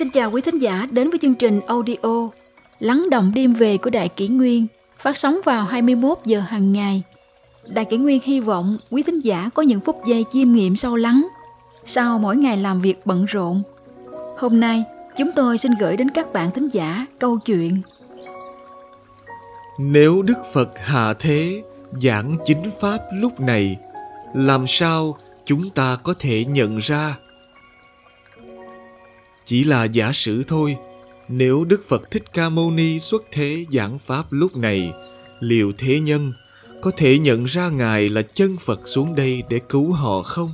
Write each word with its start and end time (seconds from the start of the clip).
Xin 0.00 0.10
chào 0.10 0.30
quý 0.30 0.42
thính 0.42 0.58
giả 0.58 0.86
đến 0.90 1.10
với 1.10 1.18
chương 1.22 1.34
trình 1.34 1.60
audio 1.66 2.30
Lắng 2.78 3.10
động 3.10 3.32
đêm 3.34 3.54
về 3.54 3.76
của 3.76 3.90
Đại 3.90 4.08
Kỷ 4.08 4.28
Nguyên 4.28 4.66
phát 4.98 5.16
sóng 5.16 5.40
vào 5.44 5.64
21 5.64 6.18
giờ 6.24 6.40
hàng 6.40 6.72
ngày. 6.72 7.02
Đại 7.66 7.84
Kỷ 7.84 7.96
Nguyên 7.96 8.20
hy 8.24 8.40
vọng 8.40 8.76
quý 8.90 9.02
thính 9.02 9.20
giả 9.20 9.50
có 9.54 9.62
những 9.62 9.80
phút 9.80 9.96
giây 10.06 10.24
chiêm 10.32 10.52
nghiệm 10.52 10.76
sâu 10.76 10.96
lắng 10.96 11.26
sau 11.84 12.18
mỗi 12.18 12.36
ngày 12.36 12.56
làm 12.56 12.80
việc 12.80 13.06
bận 13.06 13.24
rộn. 13.24 13.62
Hôm 14.38 14.60
nay, 14.60 14.84
chúng 15.16 15.30
tôi 15.36 15.58
xin 15.58 15.72
gửi 15.80 15.96
đến 15.96 16.10
các 16.10 16.32
bạn 16.32 16.50
thính 16.54 16.68
giả 16.68 17.06
câu 17.18 17.38
chuyện 17.38 17.82
Nếu 19.78 20.22
Đức 20.22 20.38
Phật 20.52 20.78
hạ 20.78 21.14
thế 21.18 21.62
giảng 22.02 22.36
chính 22.44 22.70
pháp 22.80 22.98
lúc 23.14 23.40
này, 23.40 23.76
làm 24.34 24.64
sao 24.66 25.16
chúng 25.44 25.70
ta 25.70 25.96
có 26.02 26.14
thể 26.18 26.44
nhận 26.44 26.78
ra? 26.78 27.16
Chỉ 29.50 29.64
là 29.64 29.84
giả 29.84 30.12
sử 30.12 30.42
thôi, 30.48 30.76
nếu 31.28 31.64
Đức 31.64 31.82
Phật 31.88 32.10
Thích 32.10 32.22
Ca 32.32 32.48
Mâu 32.48 32.70
Ni 32.70 32.98
xuất 32.98 33.22
thế 33.32 33.64
giảng 33.72 33.98
pháp 33.98 34.24
lúc 34.30 34.56
này, 34.56 34.92
liệu 35.40 35.72
thế 35.78 36.00
nhân 36.00 36.32
có 36.80 36.90
thể 36.96 37.18
nhận 37.18 37.44
ra 37.44 37.68
Ngài 37.68 38.08
là 38.08 38.22
chân 38.22 38.56
Phật 38.56 38.80
xuống 38.88 39.14
đây 39.14 39.42
để 39.48 39.60
cứu 39.68 39.92
họ 39.92 40.22
không? 40.22 40.52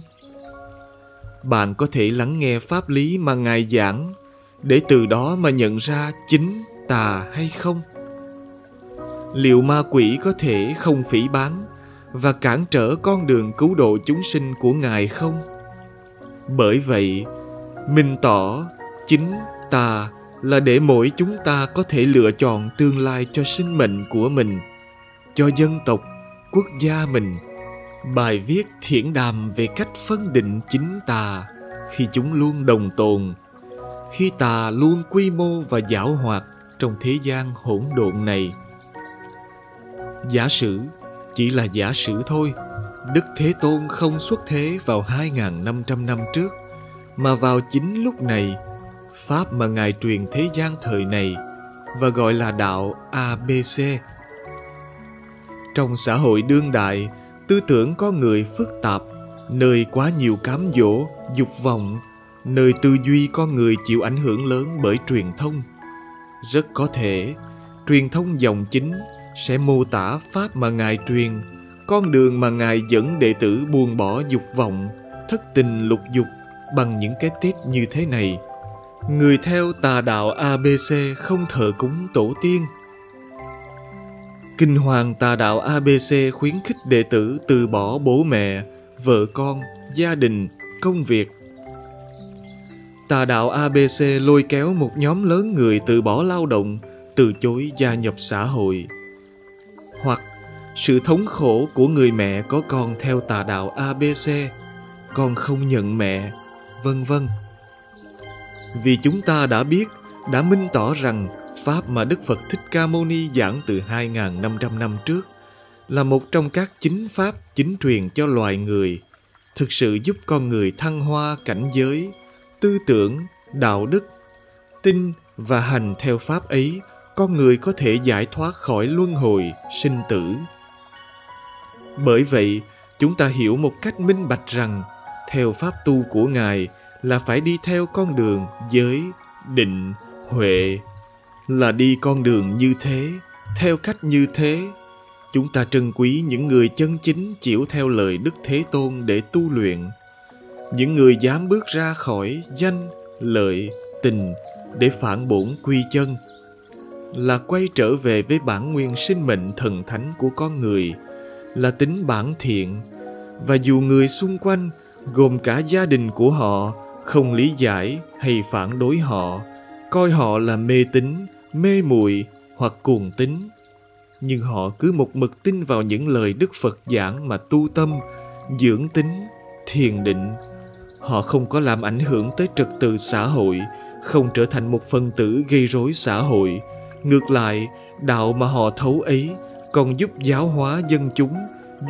Bạn 1.42 1.74
có 1.74 1.86
thể 1.92 2.10
lắng 2.10 2.38
nghe 2.38 2.59
pháp 2.59 2.88
lý 2.88 3.19
mà 3.19 3.34
Ngài 3.34 3.66
giảng 3.70 4.14
để 4.62 4.80
từ 4.88 5.06
đó 5.06 5.36
mà 5.36 5.50
nhận 5.50 5.77
ra 5.77 6.12
chính 6.28 6.62
tà 6.88 7.27
hay 7.33 7.50
không? 7.58 7.83
Liệu 9.34 9.62
ma 9.62 9.83
quỷ 9.91 10.19
có 10.24 10.33
thể 10.38 10.74
không 10.78 11.02
phỉ 11.10 11.28
bán 11.28 11.66
và 12.12 12.33
cản 12.33 12.64
trở 12.70 12.97
con 12.97 13.27
đường 13.27 13.53
cứu 13.58 13.75
độ 13.75 13.98
chúng 14.06 14.22
sinh 14.22 14.55
của 14.60 14.72
Ngài 14.72 15.08
không? 15.08 15.41
Bởi 16.48 16.78
vậy, 16.78 17.25
minh 17.88 18.16
tỏ 18.22 18.66
chính 19.07 19.33
ta 19.71 20.09
là 20.43 20.61
để 20.61 20.81
mỗi 20.81 21.12
chúng 21.17 21.37
ta 21.45 21.67
có 21.75 21.83
thể 21.83 22.05
lựa 22.05 22.31
chọn 22.31 22.69
tương 22.79 22.99
lai 22.99 23.27
cho 23.33 23.45
sinh 23.45 23.79
mệnh 23.79 24.05
của 24.11 24.29
mình, 24.29 24.61
cho 25.35 25.51
dân 25.57 25.79
tộc, 25.87 26.01
quốc 26.53 26.67
gia 26.81 27.07
mình. 27.07 27.37
Bài 28.15 28.39
viết 28.39 28.67
thiển 28.83 29.12
đàm 29.12 29.51
về 29.51 29.67
cách 29.67 29.89
phân 30.07 30.33
định 30.33 30.61
chính 30.69 31.01
tà 31.07 31.45
khi 31.91 32.07
chúng 32.12 32.33
luôn 32.33 32.67
đồng 32.67 32.91
tồn, 32.97 33.34
khi 34.12 34.31
tà 34.39 34.71
luôn 34.71 35.03
quy 35.11 35.31
mô 35.31 35.61
và 35.61 35.81
giảo 35.91 36.15
hoạt 36.15 36.45
trong 36.79 36.97
thế 37.01 37.19
gian 37.23 37.53
hỗn 37.55 37.83
độn 37.97 38.25
này. 38.25 38.53
Giả 40.29 40.49
sử 40.49 40.81
chỉ 41.34 41.51
là 41.51 41.65
giả 41.65 41.93
sử 41.93 42.23
thôi, 42.27 42.53
Đức 43.15 43.25
Thế 43.37 43.53
Tôn 43.61 43.89
không 43.89 44.19
xuất 44.19 44.41
thế 44.47 44.79
vào 44.84 45.05
2.500 45.09 46.05
năm 46.05 46.19
trước, 46.33 46.49
mà 47.17 47.34
vào 47.34 47.61
chính 47.71 48.05
lúc 48.05 48.23
này 48.23 48.57
pháp 49.17 49.53
mà 49.53 49.67
ngài 49.67 49.92
truyền 49.92 50.27
thế 50.33 50.48
gian 50.55 50.75
thời 50.83 51.05
này 51.05 51.36
và 52.00 52.09
gọi 52.09 52.34
là 52.34 52.53
đạo 52.53 52.95
abc 53.11 53.81
trong 55.77 55.97
xã 55.97 56.14
hội 56.14 56.42
đương 56.42 56.72
đại, 56.72 57.09
tư 57.48 57.61
tưởng 57.61 57.94
có 57.94 58.11
người 58.11 58.47
phức 58.59 58.69
tạp, 58.83 59.03
nơi 59.50 59.87
quá 59.91 60.11
nhiều 60.19 60.37
cám 60.44 60.70
dỗ, 60.75 61.06
dục 61.34 61.48
vọng, 61.62 62.00
nơi 62.44 62.72
tư 62.83 62.97
duy 63.05 63.28
con 63.33 63.55
người 63.55 63.75
chịu 63.87 64.03
ảnh 64.03 64.17
hưởng 64.17 64.47
lớn 64.47 64.78
bởi 64.83 64.97
truyền 65.09 65.33
thông. 65.39 65.62
Rất 66.53 66.67
có 66.75 66.87
thể, 66.87 67.34
truyền 67.89 68.09
thông 68.09 68.41
dòng 68.41 68.64
chính 68.70 68.92
sẽ 69.47 69.59
mô 69.59 69.84
tả 69.84 70.19
pháp 70.33 70.56
mà 70.56 70.70
ngài 70.70 70.98
truyền, 71.09 71.42
con 71.87 72.12
đường 72.12 72.41
mà 72.41 72.50
ngài 72.50 72.83
dẫn 72.89 73.19
đệ 73.19 73.33
tử 73.33 73.67
buông 73.70 73.97
bỏ 73.97 74.22
dục 74.28 74.42
vọng, 74.55 74.89
thất 75.28 75.55
tình 75.55 75.89
lục 75.89 76.00
dục 76.12 76.27
bằng 76.77 76.98
những 76.98 77.15
cái 77.21 77.31
tít 77.41 77.54
như 77.69 77.87
thế 77.91 78.06
này. 78.06 78.38
Người 79.09 79.39
theo 79.39 79.73
tà 79.73 80.01
đạo 80.01 80.31
ABC 80.31 80.95
không 81.17 81.47
thờ 81.49 81.73
cúng 81.79 82.09
tổ 82.15 82.33
tiên. 82.43 82.67
Kinh 84.59 84.77
hoàng 84.77 85.15
tà 85.15 85.37
đạo 85.37 85.61
ABC 85.61 86.33
khuyến 86.33 86.55
khích 86.65 86.77
đệ 86.87 87.03
tử 87.03 87.39
từ 87.49 87.67
bỏ 87.67 87.99
bố 87.99 88.25
mẹ, 88.25 88.62
vợ 89.05 89.27
con, 89.33 89.61
gia 89.95 90.15
đình, 90.15 90.49
công 90.81 91.05
việc. 91.05 91.31
Tà 93.09 93.25
đạo 93.25 93.51
ABC 93.51 94.01
lôi 94.21 94.43
kéo 94.43 94.75
một 94.75 94.91
nhóm 94.97 95.23
lớn 95.28 95.55
người 95.55 95.81
từ 95.87 96.03
bỏ 96.03 96.23
lao 96.23 96.47
động, 96.47 96.78
từ 97.15 97.33
chối 97.41 97.73
gia 97.77 97.95
nhập 97.95 98.15
xã 98.17 98.45
hội. 98.45 98.87
Hoặc 100.03 100.23
sự 100.75 101.01
thống 101.05 101.27
khổ 101.27 101.69
của 101.75 101.89
người 101.89 102.13
mẹ 102.13 102.43
có 102.43 102.61
con 102.69 102.95
theo 103.01 103.21
tà 103.21 103.43
đạo 103.43 103.71
ABC, 103.71 104.31
con 105.15 105.34
không 105.34 105.69
nhận 105.69 105.99
mẹ, 105.99 106.33
vân 106.83 107.05
vân 107.05 107.28
vì 108.84 108.97
chúng 109.03 109.20
ta 109.20 109.47
đã 109.47 109.64
biết, 109.64 109.88
đã 110.32 110.42
minh 110.42 110.69
tỏ 110.72 110.94
rằng 110.94 111.28
Pháp 111.64 111.88
mà 111.88 112.04
Đức 112.04 112.20
Phật 112.26 112.38
Thích 112.50 112.60
Ca 112.70 112.87
Mâu 112.87 113.04
Ni 113.04 113.28
giảng 113.34 113.60
từ 113.66 113.82
2.500 113.88 114.78
năm 114.78 114.98
trước 115.04 115.28
là 115.88 116.04
một 116.04 116.22
trong 116.32 116.50
các 116.50 116.70
chính 116.81 117.09
Pháp 117.09 117.34
chính 117.54 117.76
truyền 117.81 118.09
cho 118.09 118.26
loài 118.26 118.56
người, 118.56 119.00
thực 119.56 119.72
sự 119.72 119.98
giúp 120.04 120.16
con 120.26 120.48
người 120.48 120.72
thăng 120.78 121.00
hoa 121.00 121.36
cảnh 121.44 121.70
giới, 121.75 122.10
tư 122.60 122.78
tưởng, 122.86 123.26
đạo 123.53 123.86
đức, 123.86 124.09
tin 124.82 125.12
và 125.36 125.60
hành 125.60 125.94
theo 125.98 126.19
Pháp 126.19 126.48
ấy, 126.48 126.81
con 127.15 127.36
người 127.36 127.56
có 127.56 127.72
thể 127.76 127.98
giải 128.03 128.26
thoát 128.26 128.54
khỏi 128.54 128.86
luân 128.86 129.15
hồi, 129.15 129.53
sinh 129.82 130.00
tử. 130.09 130.34
Bởi 131.97 132.25
vậy, 132.25 132.60
chúng 132.98 133.16
ta 133.16 133.28
hiểu 133.28 133.56
một 133.56 133.72
cách 133.82 134.00
minh 134.00 134.28
bạch 134.28 134.47
rằng, 134.47 134.82
theo 135.31 135.53
Pháp 135.53 135.72
tu 135.84 136.03
của 136.10 136.26
Ngài, 136.26 136.69
là 137.06 137.19
phải 137.19 137.41
đi 137.41 137.59
theo 137.62 137.87
con 137.87 138.17
đường 138.17 138.47
giới, 138.71 139.03
định, 139.55 139.93
huệ. 140.28 140.78
Là 141.49 141.72
đi 141.72 141.97
con 142.00 142.22
đường 142.22 142.56
như 142.56 142.75
thế, 142.81 143.09
theo 143.59 143.77
cách 143.77 144.05
như 144.05 144.27
thế. 144.34 144.61
Chúng 145.33 145.53
ta 145.53 145.65
trân 145.65 145.93
quý 145.93 146.25
những 146.27 146.49
người 146.49 146.69
chân 146.69 146.99
chính 147.03 147.34
chịu 147.41 147.65
theo 147.69 147.89
lời 147.89 148.19
Đức 148.19 148.34
Thế 148.45 148.65
Tôn 148.71 149.06
để 149.06 149.21
tu 149.33 149.50
luyện. 149.50 149.91
Những 150.75 150.95
người 150.95 151.16
dám 151.21 151.49
bước 151.49 151.66
ra 151.66 151.95
khỏi 151.95 152.43
danh, 152.56 152.89
lợi, 153.21 153.71
tình 154.03 154.34
để 154.78 154.91
phản 155.00 155.28
bổn 155.28 155.56
quy 155.62 155.83
chân 155.93 156.16
là 157.15 157.39
quay 157.39 157.69
trở 157.75 157.95
về 157.95 158.22
với 158.22 158.39
bản 158.39 158.72
nguyên 158.72 158.97
sinh 158.97 159.27
mệnh 159.27 159.53
thần 159.56 159.83
thánh 159.87 160.12
của 160.19 160.28
con 160.37 160.61
người 160.61 160.95
là 161.55 161.71
tính 161.71 162.06
bản 162.06 162.34
thiện 162.39 162.81
và 163.47 163.55
dù 163.55 163.81
người 163.81 164.09
xung 164.09 164.39
quanh 164.39 164.71
gồm 165.12 165.39
cả 165.39 165.59
gia 165.59 165.87
đình 165.87 166.11
của 166.11 166.31
họ 166.31 166.72
không 167.06 167.34
lý 167.34 167.55
giải 167.56 167.99
hay 168.19 168.43
phản 168.50 168.78
đối 168.78 168.99
họ, 168.99 169.41
coi 169.91 170.11
họ 170.11 170.39
là 170.39 170.56
mê 170.56 170.84
tín, 170.93 171.27
mê 171.53 171.83
muội 171.83 172.25
hoặc 172.56 172.72
cuồng 172.83 173.11
tín. 173.17 173.49
Nhưng 174.21 174.41
họ 174.41 174.71
cứ 174.78 174.93
một 174.93 175.16
mực 175.16 175.43
tin 175.43 175.65
vào 175.65 175.83
những 175.83 176.09
lời 176.09 176.33
đức 176.33 176.50
phật 176.61 176.78
giảng 176.87 177.28
mà 177.28 177.37
tu 177.37 177.69
tâm, 177.75 177.95
dưỡng 178.59 178.89
tính 178.89 179.11
thiền 179.66 180.05
định. 180.05 180.33
Họ 181.00 181.22
không 181.22 181.47
có 181.47 181.61
làm 181.61 181.83
ảnh 181.83 181.99
hưởng 181.99 182.28
tới 182.37 182.49
trật 182.56 182.69
tự 182.81 182.97
xã 182.97 183.27
hội, 183.27 183.61
không 184.03 184.28
trở 184.34 184.45
thành 184.45 184.71
một 184.71 184.91
phần 184.91 185.11
tử 185.16 185.45
gây 185.49 185.66
rối 185.66 185.93
xã 185.93 186.19
hội. 186.19 186.61
Ngược 187.03 187.31
lại, 187.31 187.66
đạo 188.03 188.33
mà 188.33 188.47
họ 188.47 188.71
thấu 188.71 189.00
ấy 189.00 189.31
còn 189.72 190.00
giúp 190.00 190.11
giáo 190.21 190.47
hóa 190.47 190.81
dân 190.89 191.11
chúng, 191.15 191.34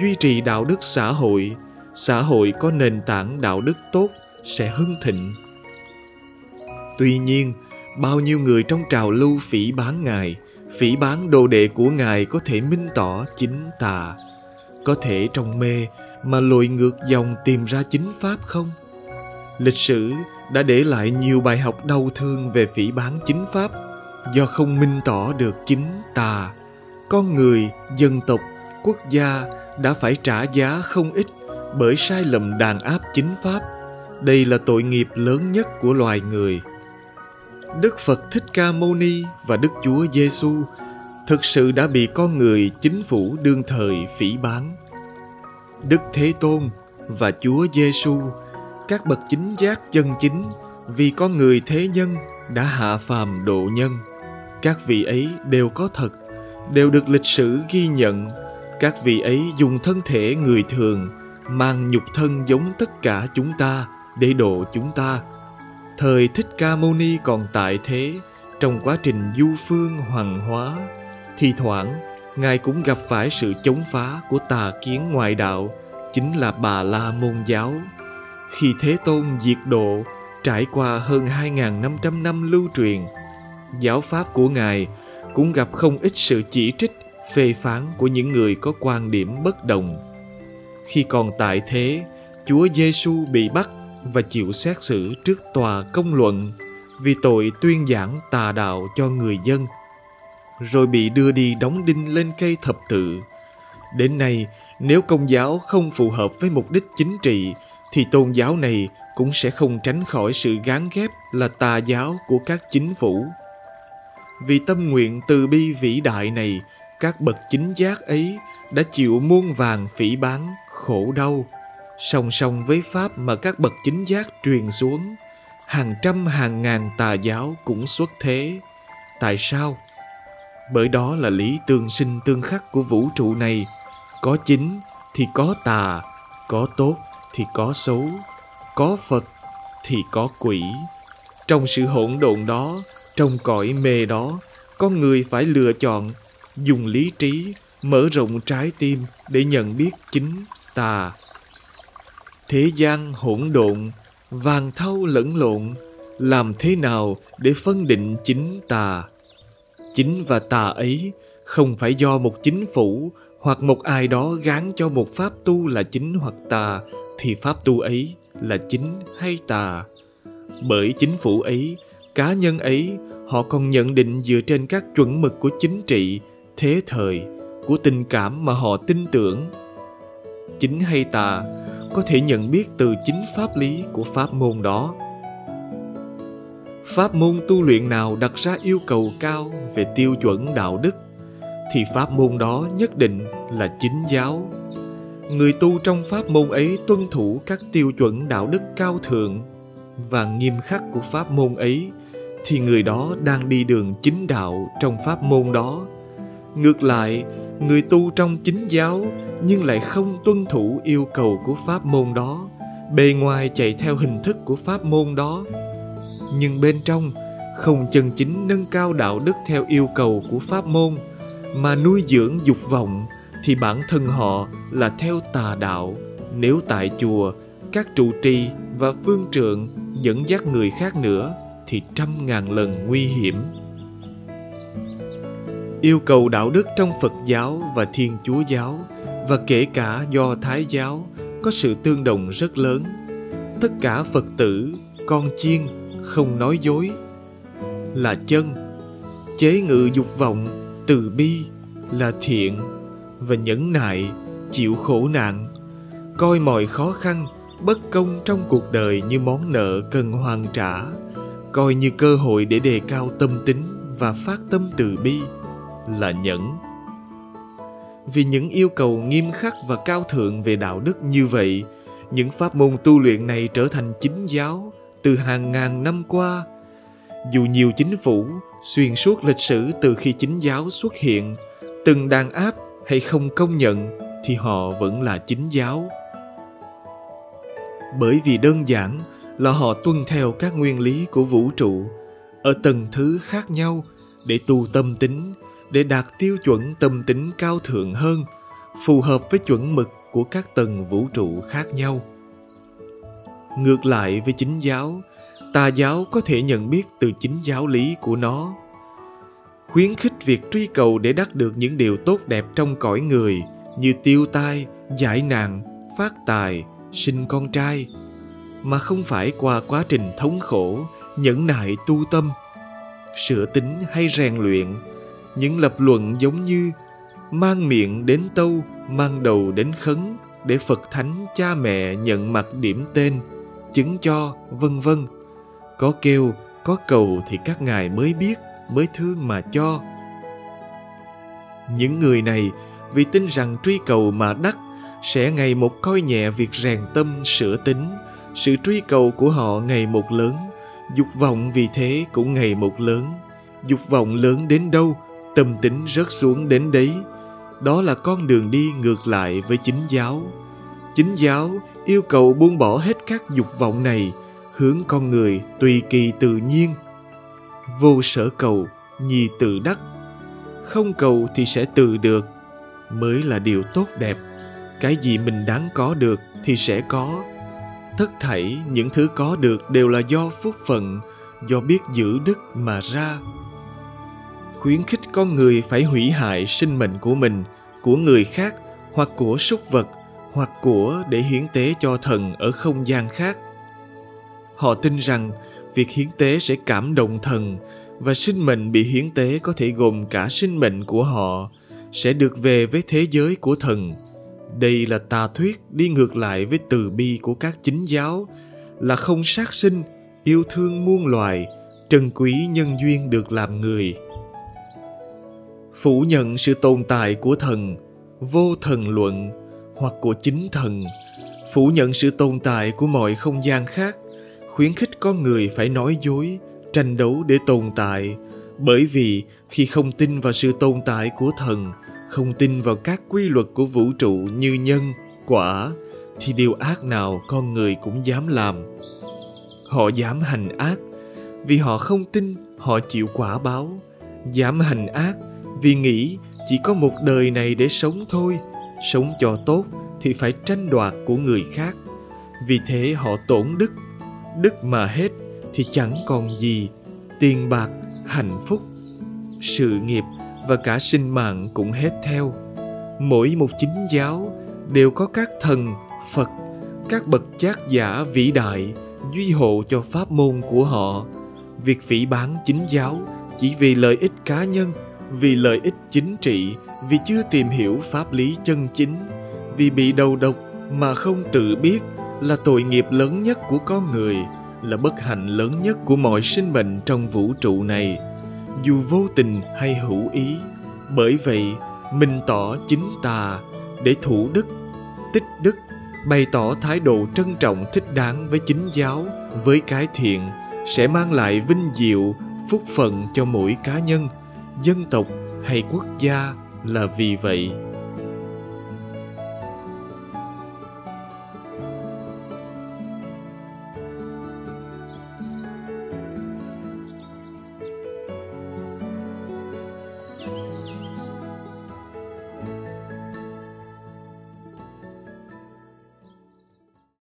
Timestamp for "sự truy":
348.34-348.80